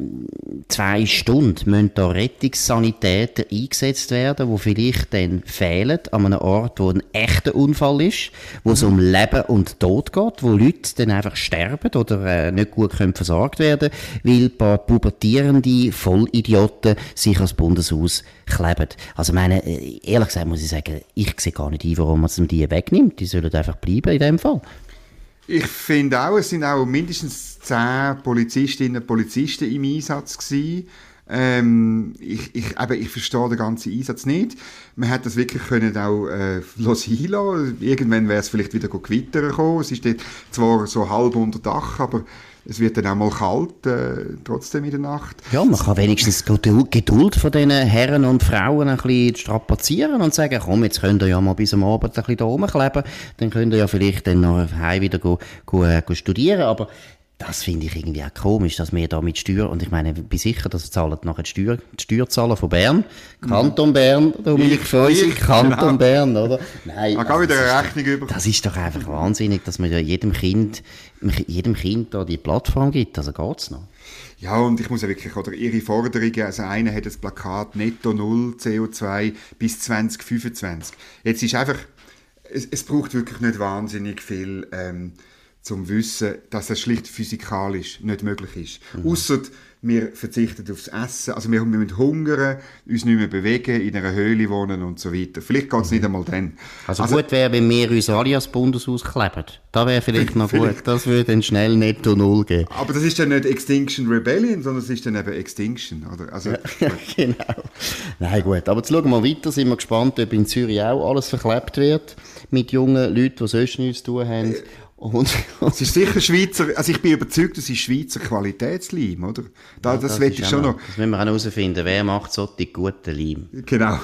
zwei 0.67 1.05
Stunden 1.05 1.69
müssen 1.69 1.91
da 1.93 2.07
Rettungssanitäter 2.09 3.45
eingesetzt 3.51 4.11
werden, 4.11 4.47
wo 4.47 4.57
vielleicht 4.57 5.13
dann 5.13 5.43
fehlen 5.45 5.99
an 6.11 6.25
einem 6.25 6.39
Ort, 6.39 6.79
wo 6.79 6.89
ein 6.89 7.03
echter 7.13 7.55
Unfall 7.55 8.01
ist, 8.01 8.31
wo 8.63 8.71
es 8.71 8.83
um 8.83 8.99
Leben 8.99 9.41
und 9.43 9.79
Tod 9.79 10.13
geht, 10.13 10.43
wo 10.43 10.49
Leute 10.49 10.95
dann 10.97 11.11
einfach 11.11 11.35
sterben 11.35 11.93
oder 11.95 12.25
äh, 12.25 12.51
nicht 12.51 12.71
gut 12.71 12.97
können 12.97 13.13
versorgt 13.13 13.59
werden, 13.59 13.89
weil 14.23 14.45
ein 14.45 14.57
paar 14.57 14.77
pubertierende 14.79 15.91
Vollidioten 15.91 16.95
sich 17.15 17.39
als 17.39 17.53
Bundeshaus 17.53 18.23
kleben. 18.45 18.89
Also 19.15 19.33
meine, 19.33 19.65
äh, 19.65 19.99
ehrlich 20.03 20.29
gesagt 20.29 20.47
muss 20.47 20.61
ich 20.61 20.69
sagen, 20.69 21.01
ich 21.13 21.33
sehe 21.39 21.53
gar 21.53 21.69
nicht 21.69 21.83
ein, 21.83 21.97
warum 21.97 22.21
man 22.21 22.47
die 22.47 22.69
wegnimmt. 22.69 23.19
Die 23.19 23.25
sollen 23.25 23.53
einfach 23.53 23.75
bleiben 23.75 24.13
in 24.13 24.19
dem 24.19 24.39
Fall. 24.39 24.61
Ich 25.49 25.65
finde 25.65 26.19
auch, 26.19 26.37
es 26.37 26.49
sind 26.49 26.65
auch 26.65 26.85
mindestens 26.85 27.59
zehn 27.59 28.17
Polizistinnen 28.21 29.01
und 29.01 29.07
Polizisten 29.07 29.71
im 29.71 29.83
Einsatz 29.83 30.37
gewesen. 30.37 30.87
Ähm, 31.29 32.13
ich, 32.19 32.53
ich, 32.53 32.79
eben, 32.79 33.01
ich 33.01 33.09
verstehe 33.09 33.49
den 33.49 33.57
ganzen 33.57 33.93
Einsatz 33.93 34.25
nicht. 34.25 34.57
Man 34.95 35.09
hätte 35.09 35.25
das 35.25 35.35
wirklich 35.37 35.63
können 35.63 35.95
auch 35.97 36.27
äh, 36.27 36.61
lassen. 36.77 37.77
Irgendwann 37.79 38.27
wäre 38.27 38.39
es 38.39 38.49
vielleicht 38.49 38.73
wieder 38.73 38.89
gewittern 38.89 39.49
gekommen. 39.49 39.81
Es 39.81 39.91
ist 39.91 40.03
zwar 40.51 40.85
so 40.87 41.09
halb 41.09 41.35
unter 41.35 41.59
Dach, 41.59 41.99
aber 41.99 42.23
es 42.69 42.79
wird 42.79 42.97
dann 42.97 43.07
auch 43.07 43.15
mal 43.15 43.29
kalt, 43.29 43.85
äh, 43.85 44.35
trotzdem 44.43 44.83
in 44.83 44.91
der 44.91 44.99
Nacht. 44.99 45.37
Ja, 45.51 45.63
man 45.63 45.79
kann 45.79 45.95
wenigstens 45.95 46.43
die 46.43 46.83
Geduld 46.91 47.35
von 47.35 47.51
diesen 47.51 47.71
Herren 47.71 48.25
und 48.25 48.43
Frauen 48.43 48.89
ein 48.89 48.97
bisschen 48.97 49.35
strapazieren 49.35 50.21
und 50.21 50.33
sagen, 50.33 50.59
komm, 50.63 50.83
jetzt 50.83 50.99
könnt 50.99 51.21
ihr 51.21 51.29
ja 51.29 51.39
mal 51.39 51.53
bis 51.53 51.73
am 51.73 51.83
Abend 51.83 52.17
ein 52.17 52.23
bisschen 52.23 52.37
da 52.37 52.45
rumkleben, 52.45 53.03
dann 53.37 53.49
könnt 53.49 53.73
ihr 53.73 53.79
ja 53.79 53.87
vielleicht 53.87 54.27
dann 54.27 54.45
heim 54.77 55.01
wieder 55.01 55.17
go, 55.17 55.39
go, 55.65 55.85
äh, 55.85 56.01
go 56.05 56.13
studieren, 56.13 56.61
aber 56.61 56.89
das 57.37 57.63
finde 57.63 57.85
ich 57.85 57.95
irgendwie 57.95 58.23
auch 58.23 58.33
komisch, 58.33 58.77
dass 58.77 58.91
wir 58.91 59.07
da 59.07 59.21
mit 59.21 59.37
Steuer, 59.37 59.69
und 59.69 59.83
ich 59.83 59.91
meine, 59.91 60.11
ich 60.11 60.23
bin 60.23 60.39
sicher, 60.39 60.69
dass 60.69 60.89
zahlen 60.89 61.17
nachher 61.23 61.43
die, 61.43 61.49
Steuer, 61.49 61.77
die 61.77 62.03
Steuerzahler 62.03 62.57
von 62.57 62.69
Bern, 62.69 63.05
Kanton 63.41 63.93
Bern, 63.93 64.33
Dominik 64.43 64.81
Feusi, 64.81 65.29
Kanton 65.29 65.77
genau. 65.77 65.97
Bern, 65.97 66.35
oder? 66.35 66.59
Nein. 66.85 67.15
Man 67.15 67.27
kann 67.27 67.41
wieder 67.41 67.59
eine 67.59 67.87
Rechnung 67.87 68.05
über. 68.05 68.25
Das 68.25 68.47
ist 68.47 68.65
doch 68.65 68.75
einfach 68.75 69.07
wahnsinnig, 69.07 69.63
dass 69.65 69.77
man 69.77 69.91
ja 69.91 69.99
jedem 69.99 70.33
Kind, 70.33 70.81
jedem 71.45 71.75
Kind 71.75 72.15
da 72.15 72.25
die 72.25 72.37
Plattform 72.37 72.91
gibt, 72.91 73.17
also 73.19 73.31
geht's 73.31 73.69
noch. 73.69 73.83
Ja, 74.39 74.57
und 74.57 74.79
ich 74.79 74.89
muss 74.89 75.03
ja 75.03 75.07
wirklich, 75.07 75.35
oder 75.35 75.53
ihre 75.53 75.81
Forderungen, 75.81 76.41
also 76.41 76.63
einer 76.63 76.93
hat 76.93 77.05
das 77.05 77.17
Plakat 77.17 77.75
Netto 77.75 78.13
Null 78.13 78.55
CO2 78.59 79.33
bis 79.59 79.79
2025. 79.81 80.95
Jetzt 81.23 81.43
ist 81.43 81.55
einfach, 81.55 81.77
es, 82.51 82.67
es 82.69 82.83
braucht 82.83 83.13
wirklich 83.13 83.39
nicht 83.41 83.59
wahnsinnig 83.59 84.21
viel, 84.21 84.67
ähm, 84.71 85.13
zum 85.67 85.89
Wissen, 85.89 86.35
dass 86.49 86.67
das 86.67 86.79
schlicht 86.79 87.07
physikalisch 87.07 87.99
nicht 88.01 88.23
möglich 88.23 88.55
ist. 88.55 88.79
Mhm. 88.97 89.11
Ausser 89.11 89.41
wir 89.81 90.11
verzichten 90.13 90.65
aufs 90.71 90.87
Essen, 90.87 91.33
also 91.35 91.51
wir, 91.51 91.63
müssen 91.63 91.97
hungern, 91.97 92.57
uns 92.87 93.05
nicht 93.05 93.17
mehr 93.17 93.27
bewegen, 93.27 93.79
in 93.79 93.95
einer 93.95 94.11
Höhle 94.11 94.49
wohnen 94.49 94.81
und 94.81 94.99
so 94.99 95.13
weiter. 95.13 95.41
Vielleicht 95.41 95.69
geht 95.69 95.81
es 95.81 95.91
mhm. 95.91 95.97
nicht 95.97 96.05
einmal 96.05 96.23
dann. 96.23 96.53
Also, 96.87 97.03
also 97.03 97.15
gut 97.15 97.31
wäre, 97.31 97.51
wenn 97.51 97.69
wir 97.69 97.91
uns 97.91 98.09
alle 98.09 98.33
als 98.33 98.47
Bundeshaus 98.47 99.03
kleben. 99.03 99.45
Da 99.71 99.85
wäre 99.85 100.01
vielleicht 100.01 100.35
noch 100.35 100.51
gut. 100.51 100.75
Das 100.83 101.05
würde 101.05 101.25
dann 101.25 101.43
schnell 101.43 101.77
netto 101.77 102.15
null 102.15 102.43
geben. 102.43 102.65
Aber 102.69 102.91
das 102.91 103.03
ist 103.03 103.19
dann 103.19 103.29
nicht 103.29 103.45
Extinction 103.45 104.07
Rebellion, 104.07 104.63
sondern 104.63 104.83
es 104.83 104.89
ist 104.89 105.05
dann 105.05 105.15
eben 105.15 105.33
Extinction, 105.33 106.07
oder? 106.11 106.33
Also, 106.33 106.51
ja, 106.79 106.91
genau. 107.15 107.35
Nein, 108.19 108.43
gut. 108.43 108.67
Aber 108.67 108.79
jetzt 108.79 108.89
schauen 108.89 109.03
wir 109.03 109.11
mal 109.11 109.23
weiter. 109.23 109.51
Sind 109.51 109.69
wir 109.69 109.75
gespannt, 109.75 110.19
ob 110.19 110.33
in 110.33 110.47
Zürich 110.47 110.81
auch 110.81 111.07
alles 111.07 111.29
verklebt 111.29 111.77
wird 111.77 112.15
mit 112.49 112.71
jungen 112.71 113.13
Leuten, 113.13 113.35
die 113.37 113.47
sonst 113.47 113.77
nichts 113.77 114.03
zu 114.03 114.13
tun 114.13 114.27
haben. 114.27 114.53
Äh, 114.53 114.63
und, 114.97 115.29
es 115.61 115.81
ist 115.81 115.93
sicher 115.93 116.19
Schweizer, 116.19 116.67
also 116.75 116.91
ich 116.91 117.01
bin 117.01 117.13
überzeugt, 117.13 117.57
das 117.57 117.69
ist 117.69 117.77
Schweizer 117.77 118.19
Qualitätsleim, 118.19 119.23
oder? 119.23 119.43
Da, 119.81 119.93
ja, 119.93 119.99
das, 120.01 120.13
das 120.13 120.19
will 120.19 120.31
ich 120.31 120.45
schon 120.47 120.63
noch. 120.63 120.75
Das 120.75 120.97
müssen 120.97 121.11
wir 121.11 121.19
auch 121.19 121.25
herausfinden, 121.25 121.85
wer 121.85 122.03
macht 122.03 122.33
so 122.33 122.47
die 122.47 122.73
guten 122.73 123.15
Leim. 123.15 123.47
Genau. 123.65 123.99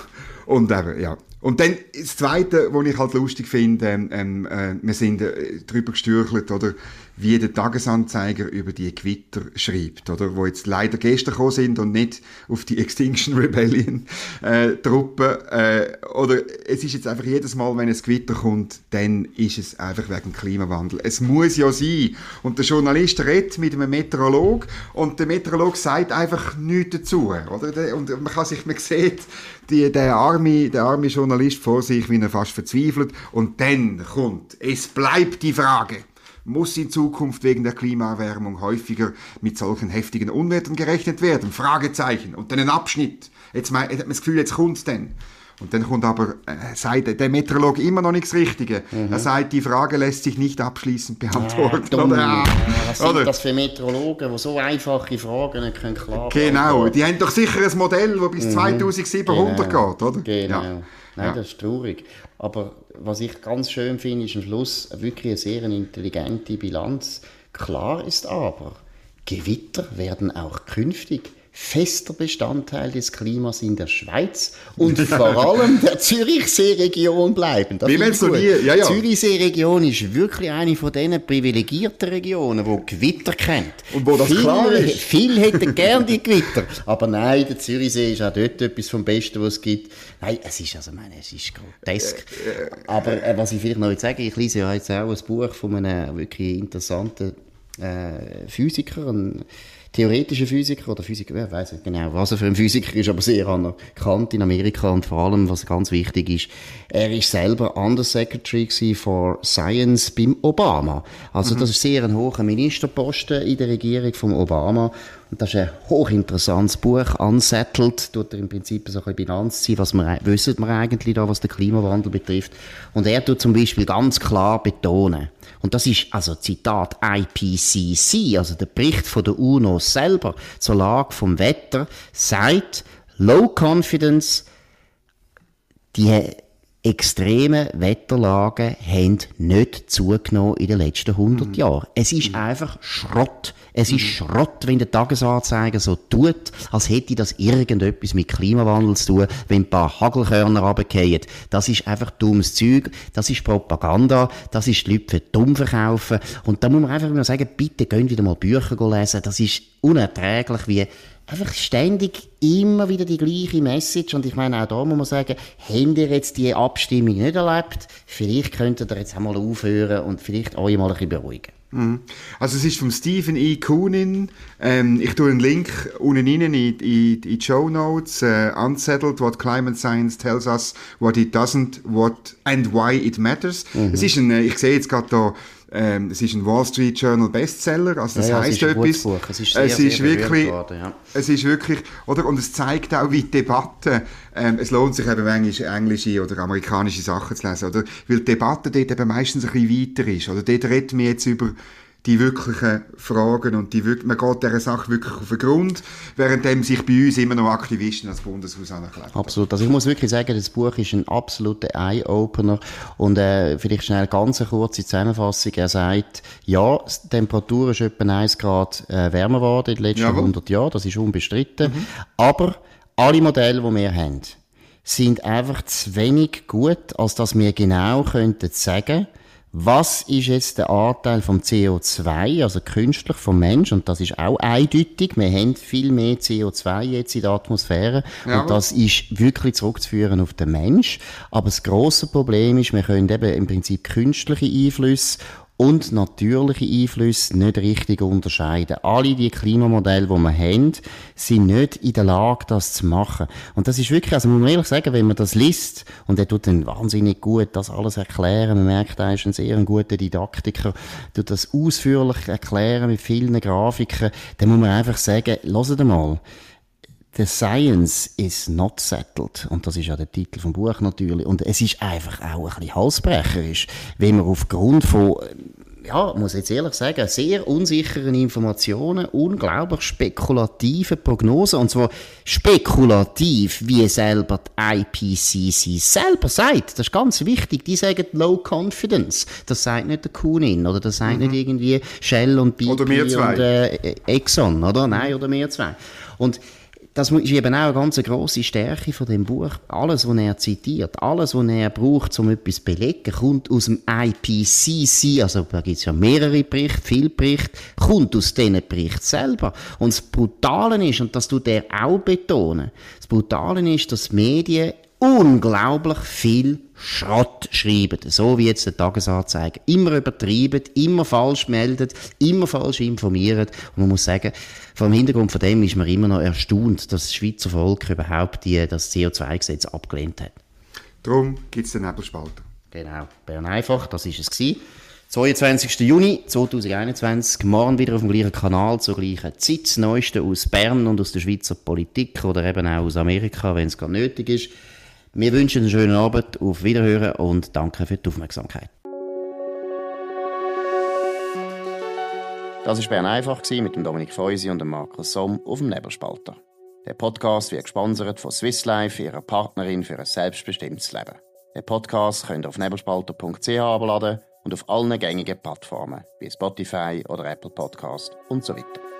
Und 0.45 0.71
eben, 0.71 0.99
ja. 0.99 1.17
Und 1.41 1.59
dann 1.59 1.75
das 1.93 2.15
Zweite, 2.15 2.69
was 2.71 2.85
ich 2.85 2.97
halt 2.97 3.13
lustig 3.15 3.47
finde, 3.47 3.87
ähm, 3.87 4.09
ähm 4.11 4.45
äh, 4.45 4.75
wir 4.81 4.93
sind 4.93 5.21
äh, 5.21 5.59
drüber 5.65 5.91
gestürchelt, 5.91 6.51
oder 6.51 6.73
wie 7.15 7.37
der 7.37 7.53
Tagesanzeiger 7.53 8.51
über 8.51 8.73
die 8.73 8.93
Gewitter 8.93 9.41
schreibt, 9.55 10.09
oder 10.09 10.35
wo 10.35 10.45
jetzt 10.45 10.67
leider 10.67 10.97
gestern 10.97 11.31
gekommen 11.31 11.51
sind 11.51 11.79
und 11.79 11.91
nicht 11.91 12.21
auf 12.47 12.65
die 12.65 12.79
Extinction 12.79 13.37
Rebellion 13.37 14.07
äh, 14.41 14.71
Truppen. 14.77 15.37
Äh, 15.49 15.97
oder 16.13 16.41
es 16.67 16.83
ist 16.83 16.93
jetzt 16.93 17.07
einfach 17.07 17.25
jedes 17.25 17.55
Mal, 17.55 17.75
wenn 17.77 17.89
es 17.89 18.03
Gewitter 18.03 18.33
kommt, 18.33 18.79
dann 18.89 19.25
ist 19.37 19.57
es 19.57 19.79
einfach 19.79 20.09
wegen 20.09 20.33
Klimawandel. 20.33 20.99
Es 21.03 21.21
muss 21.21 21.57
ja 21.57 21.71
sein. 21.71 22.15
Und 22.41 22.57
der 22.57 22.65
Journalist 22.65 23.23
redet 23.23 23.57
mit 23.57 23.73
einem 23.73 23.89
Meteorolog 23.89 24.67
und 24.93 25.19
der 25.19 25.27
Meteorolog 25.27 25.77
sagt 25.77 26.11
einfach 26.11 26.57
nichts 26.57 26.97
dazu, 26.97 27.33
oder? 27.49 27.95
Und 27.95 28.09
man 28.09 28.33
kann 28.33 28.45
sich, 28.45 28.65
man 28.65 28.77
sieht 28.77 29.21
die, 29.69 29.91
der 29.91 30.15
arme, 30.15 30.69
der 30.69 30.83
arme 30.83 31.07
Journalist 31.07 31.61
vor 31.61 31.81
sich, 31.81 32.09
wie 32.09 32.19
er 32.19 32.29
fast 32.29 32.51
verzweifelt. 32.51 33.11
Und 33.31 33.61
dann 33.61 34.03
kommt, 34.03 34.57
es 34.59 34.87
bleibt 34.87 35.43
die 35.43 35.53
Frage 35.53 35.97
muss 36.45 36.77
in 36.77 36.89
Zukunft 36.89 37.43
wegen 37.43 37.63
der 37.63 37.73
Klimaerwärmung 37.73 38.61
häufiger 38.61 39.13
mit 39.41 39.57
solchen 39.57 39.89
heftigen 39.89 40.29
Unwettern 40.29 40.75
gerechnet 40.75 41.21
werden? 41.21 41.51
Fragezeichen. 41.51 42.35
Und 42.35 42.51
dann 42.51 42.59
ein 42.59 42.69
Abschnitt. 42.69 43.29
Jetzt 43.53 43.73
hat 43.73 43.89
man 43.89 44.09
das 44.09 44.19
Gefühl, 44.19 44.37
jetzt 44.37 44.55
kommt 44.55 44.77
es 44.77 44.83
denn. 44.83 45.11
Und 45.61 45.73
dann 45.73 45.83
kommt 45.83 46.03
aber, 46.03 46.35
äh, 46.45 46.75
sagt 46.75 47.19
der 47.19 47.29
Meteorolog 47.29 47.77
immer 47.77 48.01
noch 48.01 48.11
nichts 48.11 48.33
Richtige. 48.33 48.83
Mhm. 48.91 49.11
Er 49.11 49.19
sagt, 49.19 49.53
die 49.53 49.61
Frage 49.61 49.97
lässt 49.97 50.23
sich 50.23 50.37
nicht 50.37 50.59
abschließend 50.59 51.19
beantworten. 51.19 51.95
Ja, 51.95 52.03
oder? 52.03 52.17
Ja, 52.17 52.43
was 52.87 52.97
sind 52.97 53.07
oder? 53.07 53.23
das 53.23 53.39
für 53.39 53.53
Meteorologen, 53.53 54.31
die 54.31 54.37
so 54.39 54.57
einfache 54.57 55.17
Fragen 55.17 55.63
nicht 55.63 55.79
können 55.79 55.95
klar 55.95 56.29
Genau, 56.29 56.89
die 56.89 57.03
haben 57.05 57.19
doch 57.19 57.29
sicher 57.29 57.59
ein 57.63 57.77
Modell, 57.77 58.19
das 58.19 58.31
bis 58.31 58.45
mhm. 58.45 58.51
2700 58.51 59.69
genau. 59.69 59.91
geht, 59.91 60.01
oder? 60.01 60.21
Genau. 60.21 60.63
Ja. 60.63 60.81
Nein, 61.15 61.27
ja. 61.27 61.33
das 61.33 61.47
ist 61.47 61.59
traurig. 61.59 62.03
Aber 62.39 62.73
was 62.95 63.19
ich 63.19 63.41
ganz 63.41 63.71
schön 63.71 63.99
finde, 63.99 64.25
ist 64.25 64.35
am 64.35 64.43
Schluss 64.43 64.89
wirklich 65.01 65.31
eine 65.31 65.37
sehr 65.37 65.63
intelligente 65.63 66.57
Bilanz. 66.57 67.21
Klar 67.51 68.05
ist 68.05 68.25
aber, 68.25 68.75
Gewitter 69.25 69.87
werden 69.97 70.31
auch 70.31 70.65
künftig 70.65 71.31
fester 71.55 72.13
Bestandteil 72.13 72.91
des 72.91 73.11
Klimas 73.11 73.61
in 73.61 73.75
der 73.75 73.85
Schweiz 73.85 74.53
und 74.75 74.99
vor 74.99 75.37
allem 75.37 75.79
der 75.81 75.99
Zürichseeregion 75.99 77.35
bleiben. 77.35 77.77
Das 77.77 77.87
Wie 77.89 77.99
wenn 77.99 78.11
so 78.11 78.29
nie, 78.29 78.43
ja, 78.65 78.73
ja. 78.73 78.83
Zürichseeregion 78.83 79.83
ist 79.83 80.15
wirklich 80.15 80.49
eine 80.49 80.75
von 80.75 80.91
diesen 80.91 81.23
privilegierten 81.23 82.09
Regionen, 82.09 82.65
wo 82.65 82.81
Gewitter 82.83 83.33
kennt. 83.33 83.75
Und 83.93 84.03
wo 84.07 84.17
das 84.17 84.29
viel, 84.29 84.37
klar 84.37 84.71
ist. 84.71 84.95
Viele 84.95 85.41
hätten 85.41 85.75
gern 85.75 86.07
die 86.07 86.23
Gewitter, 86.23 86.65
aber 86.87 87.05
nein, 87.05 87.45
der 87.47 87.59
Zürichsee 87.59 88.13
ist 88.13 88.23
auch 88.23 88.33
dort 88.33 88.59
etwas 88.59 88.89
vom 88.89 89.05
Besten, 89.05 89.39
was 89.39 89.53
es 89.53 89.61
gibt. 89.61 89.91
Nein, 90.21 90.39
es 90.41 90.59
ist 90.59 90.75
also, 90.75 90.91
meine, 90.91 91.19
es 91.19 91.31
ist 91.31 91.51
grotesk. 91.53 92.25
Äh, 92.47 92.63
äh, 92.63 92.69
aber 92.87 93.23
äh, 93.23 93.37
was 93.37 93.51
ich 93.51 93.61
vielleicht 93.61 93.79
noch 93.79 93.95
sagen, 93.99 94.23
ich 94.23 94.35
lese 94.35 94.59
ja 94.59 94.73
jetzt 94.73 94.89
auch 94.89 95.07
ein 95.07 95.17
Buch 95.27 95.53
von 95.53 95.75
einem 95.75 96.17
wirklich 96.17 96.57
interessanten 96.57 97.35
äh, 97.79 98.47
Physiker, 98.47 99.07
ein 99.07 99.45
theoretischer 99.93 100.47
Physiker 100.47 100.91
oder 100.91 101.03
Physiker, 101.03 101.35
wer 101.35 101.51
weiß 101.51 101.71
nicht 101.71 101.83
genau, 101.83 102.13
was 102.13 102.31
er 102.31 102.37
für 102.37 102.47
ein 102.47 102.55
Physiker 102.55 102.95
ist, 102.95 103.09
aber 103.09 103.21
sehr 103.21 103.47
anerkannt 103.47 104.33
in 104.33 104.41
Amerika 104.41 104.89
und 104.89 105.05
vor 105.05 105.19
allem, 105.19 105.47
was 105.49 105.65
ganz 105.65 105.91
wichtig 105.91 106.29
ist, 106.29 106.47
er 106.89 107.11
ist 107.11 107.29
selber 107.29 107.77
Undersecretary 107.77 108.95
for 108.95 109.37
Science 109.43 110.09
beim 110.09 110.35
Obama. 110.41 111.03
Also 111.31 111.53
mhm. 111.55 111.59
das 111.59 111.69
ist 111.69 111.81
sehr 111.81 112.03
ein 112.03 112.15
hoher 112.15 112.41
Ministerposten 112.43 113.43
in 113.43 113.57
der 113.57 113.67
Regierung 113.67 114.13
von 114.13 114.33
Obama 114.33 114.91
das 115.41 115.49
ist 115.49 115.55
ein 115.55 115.69
hochinteressantes 115.89 116.77
Buch, 116.77 117.15
Unsettled, 117.19 118.11
tut 118.13 118.33
er 118.33 118.39
im 118.39 118.49
Prinzip 118.49 118.89
so 118.89 119.03
ein 119.03 119.15
Bilanz 119.15 119.61
ziehen, 119.61 119.77
was 119.77 119.93
wir, 119.93 120.19
wissen 120.23 120.59
wir 120.59 120.67
eigentlich 120.67 121.15
da, 121.15 121.27
was 121.27 121.39
den 121.39 121.49
Klimawandel 121.49 122.11
betrifft. 122.11 122.51
Und 122.93 123.07
er 123.07 123.23
tut 123.23 123.41
zum 123.41 123.53
Beispiel 123.53 123.85
ganz 123.85 124.19
klar 124.19 124.61
betonen, 124.61 125.29
und 125.61 125.73
das 125.73 125.87
ist 125.87 126.07
also 126.11 126.35
Zitat 126.35 126.97
IPCC, 127.01 128.37
also 128.37 128.55
der 128.55 128.65
Bericht 128.65 129.07
von 129.07 129.23
der 129.23 129.39
UNO 129.39 129.79
selber 129.79 130.35
zur 130.59 130.75
Lage 130.75 131.13
vom 131.13 131.39
Wetter, 131.39 131.87
sagt, 132.11 132.83
Low 133.17 133.53
Confidence, 133.57 134.45
die 135.95 136.31
extreme 136.83 137.69
Wetterlagen 137.73 138.75
haben 138.85 139.17
nicht 139.37 139.89
zugenommen 139.89 140.57
in 140.57 140.67
den 140.67 140.79
letzten 140.79 141.11
100 141.11 141.47
mhm. 141.47 141.53
Jahren. 141.53 141.87
Es 141.95 142.11
ist 142.11 142.29
mhm. 142.29 142.35
einfach 142.35 142.77
Schrott. 142.81 143.53
Es 143.71 143.91
ist 143.91 144.01
Schrott, 144.01 144.67
wenn 144.67 144.77
der 144.77 144.91
Tagesanzeiger 144.91 145.79
so 145.79 145.95
tut, 145.95 146.51
als 146.71 146.89
hätte 146.89 147.15
das 147.15 147.33
irgendetwas 147.39 148.13
mit 148.13 148.27
Klimawandel 148.27 148.95
zu 148.97 149.13
tun, 149.13 149.27
wenn 149.47 149.61
ein 149.61 149.69
paar 149.69 149.99
Hagelkörner 149.99 150.59
runterfallen. 150.59 151.21
Das 151.49 151.69
ist 151.69 151.87
einfach 151.87 152.11
dummes 152.11 152.53
Zeug, 152.53 152.91
das 153.13 153.29
ist 153.29 153.43
Propaganda, 153.43 154.29
das 154.51 154.67
ist 154.67 154.85
die 154.85 154.91
Leute 154.91 155.05
für 155.09 155.19
dumm 155.21 155.55
verkaufen. 155.55 156.19
Und 156.43 156.63
da 156.63 156.69
muss 156.69 156.81
man 156.81 156.91
einfach 156.91 157.07
immer 157.07 157.23
sagen, 157.23 157.47
bitte 157.57 157.85
gehen 157.85 158.09
wieder 158.09 158.23
mal 158.23 158.35
Bücher 158.35 158.75
lesen. 158.89 159.21
Das 159.23 159.39
ist 159.39 159.63
unerträglich, 159.81 160.67
wie 160.67 160.87
einfach 161.27 161.53
ständig 161.53 162.29
immer 162.39 162.89
wieder 162.89 163.05
die 163.05 163.17
gleiche 163.17 163.61
Message. 163.61 164.13
Und 164.13 164.25
ich 164.25 164.35
meine, 164.35 164.61
auch 164.61 164.67
da 164.67 164.85
muss 164.85 164.97
man 164.97 165.05
sagen, 165.05 165.35
habt 165.59 165.97
ihr 165.97 166.07
jetzt 166.07 166.37
die 166.37 166.53
Abstimmung 166.53 167.17
nicht 167.17 167.35
erlebt? 167.35 167.87
Vielleicht 168.05 168.53
könntet 168.53 168.91
ihr 168.91 168.97
jetzt 168.97 169.15
einmal 169.15 169.37
aufhören 169.37 170.03
und 170.03 170.21
vielleicht 170.21 170.57
euch 170.57 170.77
mal 170.77 170.87
ein 170.87 170.93
bisschen 170.93 171.09
beruhigen. 171.09 171.53
Mhm. 171.73 172.01
Also 172.39 172.57
es 172.57 172.65
ist 172.65 172.77
von 172.77 172.91
Stephen 172.91 173.35
E. 173.35 173.57
Koonin. 173.57 174.29
Ähm, 174.59 175.01
ich 175.01 175.15
tue 175.15 175.31
einen 175.31 175.39
Link 175.39 175.69
unten 175.99 176.27
rein 176.27 176.41
in, 176.41 176.53
in, 176.53 176.79
in 176.79 177.21
die 177.21 177.41
Show 177.41 177.69
Notes. 177.69 178.21
Uh, 178.21 178.51
Unsettled, 178.55 179.19
what 179.19 179.39
climate 179.39 179.75
science 179.75 180.17
tells 180.17 180.45
us, 180.45 180.73
what 180.99 181.17
it 181.17 181.35
doesn't, 181.35 181.81
what 181.83 182.35
and 182.43 182.73
why 182.73 182.95
it 182.95 183.17
matters. 183.17 183.65
Mhm. 183.73 183.93
Es 183.93 184.03
ist 184.03 184.17
ein, 184.17 184.29
äh, 184.31 184.41
ich 184.41 184.57
sehe 184.59 184.73
jetzt 184.73 184.89
gerade 184.89 185.07
da 185.09 185.33
ähm, 185.75 186.11
es 186.11 186.21
ist 186.21 186.35
ein 186.35 186.45
Wall 186.45 186.63
Street 186.65 186.99
Journal 186.99 187.29
Bestseller, 187.29 187.97
also 187.97 188.19
das 188.19 188.29
ja, 188.29 188.41
heißt 188.41 188.61
ja, 188.61 188.67
etwas. 188.69 189.05
Es 189.29 189.39
ist, 189.39 189.53
sehr, 189.53 189.63
es 189.63 189.79
ist 189.79 189.97
sehr 189.97 190.05
wirklich, 190.05 190.47
worden, 190.47 190.77
ja. 190.77 190.93
es 191.15 191.29
ist 191.29 191.43
wirklich, 191.43 191.79
oder 192.05 192.25
und 192.27 192.37
es 192.37 192.53
zeigt 192.53 192.93
auch, 192.93 193.09
wie 193.09 193.23
die 193.23 193.31
Debatte, 193.31 194.03
ähm, 194.35 194.59
es 194.59 194.69
lohnt 194.69 194.93
sich 194.93 195.07
eben 195.07 195.23
manchmal 195.23 195.75
englische 195.75 196.21
oder 196.23 196.37
amerikanische 196.37 197.01
Sachen 197.01 197.35
zu 197.35 197.47
lesen, 197.47 197.69
oder, 197.69 197.83
weil 198.07 198.19
die 198.19 198.25
Debatte 198.25 198.69
dort 198.69 198.91
eben 198.91 199.07
meistens 199.07 199.45
ein 199.45 199.51
bisschen 199.51 199.97
weiter 199.97 200.07
ist, 200.11 200.29
oder 200.29 200.43
dort 200.43 200.65
reden 200.65 200.99
wir 200.99 201.07
jetzt 201.07 201.25
über 201.25 201.49
die 202.05 202.19
wirklichen 202.19 202.83
Fragen 202.97 203.55
und 203.55 203.71
die, 203.73 203.81
man 203.81 204.17
geht 204.17 204.43
dieser 204.43 204.59
Sache 204.59 204.91
wirklich 204.91 205.13
auf 205.13 205.29
den 205.29 205.37
Grund, 205.37 205.83
während 206.17 206.65
sich 206.65 206.85
bei 206.85 207.05
uns 207.05 207.17
immer 207.17 207.35
noch 207.35 207.49
Aktivisten 207.49 208.09
als 208.09 208.21
Bundeshaus 208.21 208.71
anerkennen. 208.71 209.07
Absolut. 209.13 209.53
Also 209.53 209.63
ich 209.63 209.69
muss 209.69 209.85
wirklich 209.85 210.11
sagen, 210.11 210.35
das 210.35 210.49
Buch 210.49 210.77
ist 210.77 210.91
ein 210.91 211.07
absoluter 211.07 211.69
Eye-Opener 211.73 212.59
und 212.97 213.17
äh, 213.17 213.57
vielleicht 213.57 213.85
schnell 213.85 214.07
ganz 214.07 214.41
eine 214.41 214.49
kurze 214.49 214.83
Zusammenfassung. 214.83 215.53
Er 215.55 215.69
sagt, 215.69 216.23
ja, 216.45 216.77
die 217.03 217.09
Temperatur 217.09 217.71
ist 217.71 217.79
etwa 217.79 218.03
1 218.19 218.37
Grad 218.37 218.83
äh, 218.89 219.13
wärmer 219.13 219.39
geworden 219.39 219.69
in 219.69 219.75
den 219.75 219.83
letzten 219.83 220.01
Jawohl. 220.01 220.19
100 220.19 220.49
Jahren, 220.49 220.71
das 220.71 220.85
ist 220.85 220.97
unbestritten, 220.97 221.71
mhm. 221.71 221.85
aber 222.17 222.57
alle 222.97 223.21
Modelle, 223.21 223.61
die 223.61 223.75
wir 223.75 223.93
haben, 223.93 224.21
sind 224.83 225.23
einfach 225.23 225.61
zu 225.61 225.95
wenig 225.95 226.47
gut, 226.47 226.99
als 226.99 227.15
dass 227.15 227.37
wir 227.37 227.53
genau 227.53 228.03
könnten 228.03 228.49
sagen, 228.51 229.07
was 229.55 230.01
ist 230.01 230.27
jetzt 230.27 230.57
der 230.57 230.71
Anteil 230.71 231.21
vom 231.21 231.37
CO2, 231.37 232.41
also 232.41 232.59
künstlich 232.59 233.15
vom 233.15 233.37
Mensch, 233.37 233.71
und 233.71 233.87
das 233.87 234.01
ist 234.01 234.17
auch 234.17 234.37
eindeutig, 234.37 235.15
wir 235.15 235.29
haben 235.29 235.55
viel 235.55 235.91
mehr 235.91 236.15
CO2 236.15 236.81
jetzt 236.81 237.13
in 237.13 237.21
der 237.21 237.31
Atmosphäre, 237.31 238.03
ja. 238.25 238.41
und 238.41 238.49
das 238.49 238.71
ist 238.71 239.19
wirklich 239.19 239.53
zurückzuführen 239.53 240.21
auf 240.21 240.33
den 240.33 240.51
Mensch, 240.51 240.97
aber 241.29 241.45
das 241.45 241.61
große 241.61 242.07
Problem 242.07 242.57
ist, 242.57 242.73
wir 242.73 242.81
können 242.81 243.07
eben 243.07 243.31
im 243.31 243.45
Prinzip 243.45 243.83
künstliche 243.83 244.47
Einflüsse 244.47 245.19
und 245.57 245.91
natürliche 245.91 246.65
Einflüsse 246.65 247.37
nicht 247.37 247.57
richtig 247.57 248.01
unterscheiden. 248.01 248.77
Alle 248.81 249.15
die 249.15 249.29
Klimamodelle, 249.29 250.07
die 250.07 250.13
wir 250.13 250.37
haben, 250.37 250.71
sind 251.15 251.45
nicht 251.45 251.77
in 251.77 251.93
der 251.93 252.03
Lage, 252.05 252.45
das 252.47 252.73
zu 252.73 252.85
machen. 252.85 253.27
Und 253.55 253.67
das 253.67 253.77
ist 253.77 253.91
wirklich, 253.91 254.13
also 254.13 254.27
muss 254.29 254.41
man 254.41 254.49
ehrlich 254.49 254.67
sagen, 254.67 254.93
wenn 254.93 255.05
man 255.05 255.15
das 255.15 255.35
liest, 255.35 255.85
und 256.07 256.17
er 256.17 256.27
tut 256.27 256.47
dann 256.47 256.65
wahnsinnig 256.65 257.21
gut 257.21 257.49
das 257.53 257.69
alles 257.69 257.97
erklären, 257.97 258.57
man 258.57 258.65
merkt, 258.65 258.99
er 258.99 259.13
ist 259.13 259.25
ein 259.25 259.33
sehr 259.33 259.57
guter 259.63 259.97
Didaktiker, 259.97 260.73
tut 261.13 261.29
das 261.29 261.53
ausführlich 261.53 262.27
erklären 262.27 262.89
mit 262.89 262.99
vielen 262.99 263.39
Grafiken, 263.39 264.11
dann 264.37 264.49
muss 264.49 264.59
man 264.59 264.71
einfach 264.71 264.97
sagen, 264.97 265.37
hört 265.43 265.83
mal, 265.83 266.19
The 267.15 267.27
Science 267.27 268.09
is 268.17 268.49
not 268.49 268.79
settled. 268.79 269.45
Und 269.51 269.67
das 269.67 269.77
ist 269.77 269.85
ja 269.85 269.95
der 269.95 270.11
Titel 270.11 270.39
vom 270.39 270.51
Buch 270.51 270.81
natürlich. 270.81 271.27
Und 271.27 271.43
es 271.43 271.61
ist 271.61 271.79
einfach 271.79 272.21
auch 272.21 272.55
ein 272.55 272.59
bisschen 272.59 272.75
halsbrecherisch, 272.75 273.67
wenn 273.99 274.17
man 274.17 274.25
aufgrund 274.25 274.83
von, 274.83 275.17
ja, 275.85 276.11
muss 276.15 276.33
ich 276.33 276.39
jetzt 276.39 276.49
ehrlich 276.49 276.73
sagen, 276.73 277.07
sehr 277.07 277.47
unsicheren 277.47 278.15
Informationen, 278.15 279.05
unglaublich 279.05 279.81
spekulativen 279.81 281.03
Prognosen, 281.03 281.59
und 281.59 281.69
zwar 281.69 281.89
spekulativ, 282.25 283.61
wie 283.63 283.87
selber 283.87 284.39
die 284.39 284.79
IPCC 284.79 285.79
selber 285.79 286.29
sagt. 286.29 286.79
Das 286.79 286.87
ist 286.87 286.91
ganz 286.91 287.23
wichtig. 287.23 287.63
Die 287.63 287.75
sagen 287.75 288.07
Low 288.13 288.41
Confidence. 288.43 289.27
Das 289.45 289.61
sagt 289.61 289.85
nicht 289.85 290.05
der 290.05 290.11
Kunin, 290.11 290.65
oder 290.65 290.79
das 290.79 290.97
sagt 290.97 291.19
mhm. 291.19 291.27
nicht 291.27 291.33
irgendwie 291.35 291.79
Shell 292.01 292.39
und 292.39 292.57
BP 292.57 292.69
und 292.71 292.89
äh, 293.39 293.95
Exxon, 294.07 294.63
oder? 294.63 294.87
Nein, 294.87 295.13
oder 295.13 295.27
mehr 295.27 295.47
zwei. 295.51 295.75
Und 296.17 296.39
das 296.93 297.09
ist 297.09 297.31
eben 297.31 297.55
auch 297.55 297.59
eine 297.59 297.73
ganz 297.73 298.01
grosse 298.03 298.43
Stärke 298.43 298.93
von 298.93 299.07
dem 299.07 299.23
Buch. 299.23 299.49
Alles, 299.67 300.07
was 300.07 300.17
er 300.17 300.37
zitiert, 300.37 301.01
alles, 301.01 301.33
was 301.33 301.47
er 301.47 301.69
braucht, 301.71 302.17
um 302.19 302.29
etwas 302.29 302.55
zu 302.55 302.63
belegen, 302.63 303.11
kommt 303.11 303.49
aus 303.49 303.65
dem 303.65 303.81
IPCC, 303.89 305.23
also 305.23 305.45
da 305.49 305.61
gibt 305.61 305.77
es 305.77 305.85
ja 305.85 305.93
mehrere 305.93 306.43
Berichte, 306.43 306.81
viele 306.83 307.09
Berichte, 307.09 307.57
kommt 307.77 308.15
aus 308.15 308.35
diesen 308.35 308.61
Berichten 308.67 309.01
selber. 309.01 309.53
Und 309.79 309.91
das 309.91 310.01
Brutale 310.01 310.87
ist, 310.87 311.01
und 311.01 311.15
das 311.15 311.27
tut 311.27 311.47
er 311.47 311.65
auch 311.71 311.97
betonen, 311.97 312.69
das 312.97 313.07
Brutale 313.07 313.73
ist, 313.73 313.91
dass 313.91 314.11
Medien 314.11 314.73
unglaublich 315.03 315.97
viel 315.97 316.59
Schrott 316.75 317.49
schreiben. 317.51 317.99
So 318.05 318.37
wie 318.37 318.45
jetzt 318.45 318.65
der 318.65 318.77
Tagesanzeiger. 318.77 319.59
Immer 319.65 319.97
übertrieben, 319.97 320.61
immer 320.75 321.03
falsch 321.03 321.49
meldet, 321.49 321.93
immer 322.19 322.47
falsch 322.47 322.79
informiert. 322.79 323.51
Und 323.75 323.81
man 323.81 323.89
muss 323.89 324.05
sagen, 324.05 324.31
vor 324.73 324.87
dem 324.87 324.93
Hintergrund 324.93 325.31
von 325.31 325.39
dem 325.39 325.61
ist 325.61 325.75
man 325.75 325.87
immer 325.87 326.07
noch 326.07 326.21
erstaunt, 326.21 326.91
dass 326.93 327.03
das 327.03 327.13
Schweizer 327.13 327.49
Volk 327.49 327.89
überhaupt 327.89 328.45
die, 328.45 328.65
das 328.65 328.93
CO2-Gesetz 328.93 329.65
abgelehnt 329.65 330.21
hat. 330.21 330.31
Darum 331.03 331.35
gibt 331.51 331.67
es 331.67 331.73
den 331.73 331.81
Nebelspalter. 331.81 332.41
Genau. 332.71 333.07
Bern 333.25 333.45
einfach, 333.45 333.87
das 333.87 334.05
ist 334.05 334.19
es 334.19 334.29
gewesen. 334.29 334.61
22. 335.09 335.81
Juni 335.81 336.23
2021, 336.25 337.43
morgen 337.43 337.77
wieder 337.77 337.93
auf 337.95 338.01
dem 338.01 338.09
gleichen 338.09 338.31
Kanal, 338.31 338.79
zur 338.79 338.95
gleichen 338.95 339.37
Zeit. 339.37 339.65
Das 339.65 339.77
Neueste 339.77 340.21
aus 340.21 340.47
Bern 340.47 340.87
und 340.87 340.99
aus 340.99 341.11
der 341.11 341.19
Schweizer 341.19 341.55
Politik 341.55 342.23
oder 342.23 342.43
eben 342.45 342.65
auch 342.65 342.85
aus 342.85 342.95
Amerika, 342.95 343.53
wenn 343.53 343.67
es 343.67 343.77
gerade 343.77 343.91
nötig 343.91 344.29
ist. 344.29 344.49
Wir 345.15 345.31
wünschen 345.31 345.61
einen 345.61 345.69
schönen 345.69 345.95
Abend, 345.95 346.41
auf 346.41 346.63
Wiederhören 346.63 347.11
und 347.17 347.55
danke 347.55 347.85
für 347.85 347.97
die 347.97 348.09
Aufmerksamkeit. 348.09 348.69
Das 352.65 352.81
war 352.81 352.89
Bern 352.89 353.05
einfach 353.05 353.41
mit 353.51 353.75
Dominik 353.75 354.11
Feusi 354.11 354.49
und 354.49 354.65
Markus 354.65 355.13
Somm 355.13 355.39
auf 355.45 355.59
dem 355.59 355.69
Nebelspalter. 355.69 356.35
Der 356.87 356.95
Podcast 356.95 357.51
wird 357.51 357.65
gesponsert 357.65 358.19
von 358.19 358.31
Swiss 358.31 358.65
Life, 358.65 359.03
ihrer 359.03 359.21
Partnerin 359.21 359.83
für 359.83 359.99
ein 359.99 360.05
selbstbestimmtes 360.05 360.91
Leben. 360.93 361.19
Den 361.55 361.63
Podcast 361.63 362.25
könnt 362.25 362.45
ihr 362.45 362.49
auf 362.49 362.57
nebelspalter.ch 362.57 363.49
abladen 363.59 364.19
und 364.43 364.53
auf 364.53 364.67
allen 364.67 364.97
gängigen 364.97 365.39
Plattformen 365.39 366.03
wie 366.21 366.31
Spotify 366.31 367.03
oder 367.07 367.25
Apple 367.25 367.51
Podcast 367.51 368.17
und 368.29 368.43
so 368.43 368.55
weiter. 368.55 368.92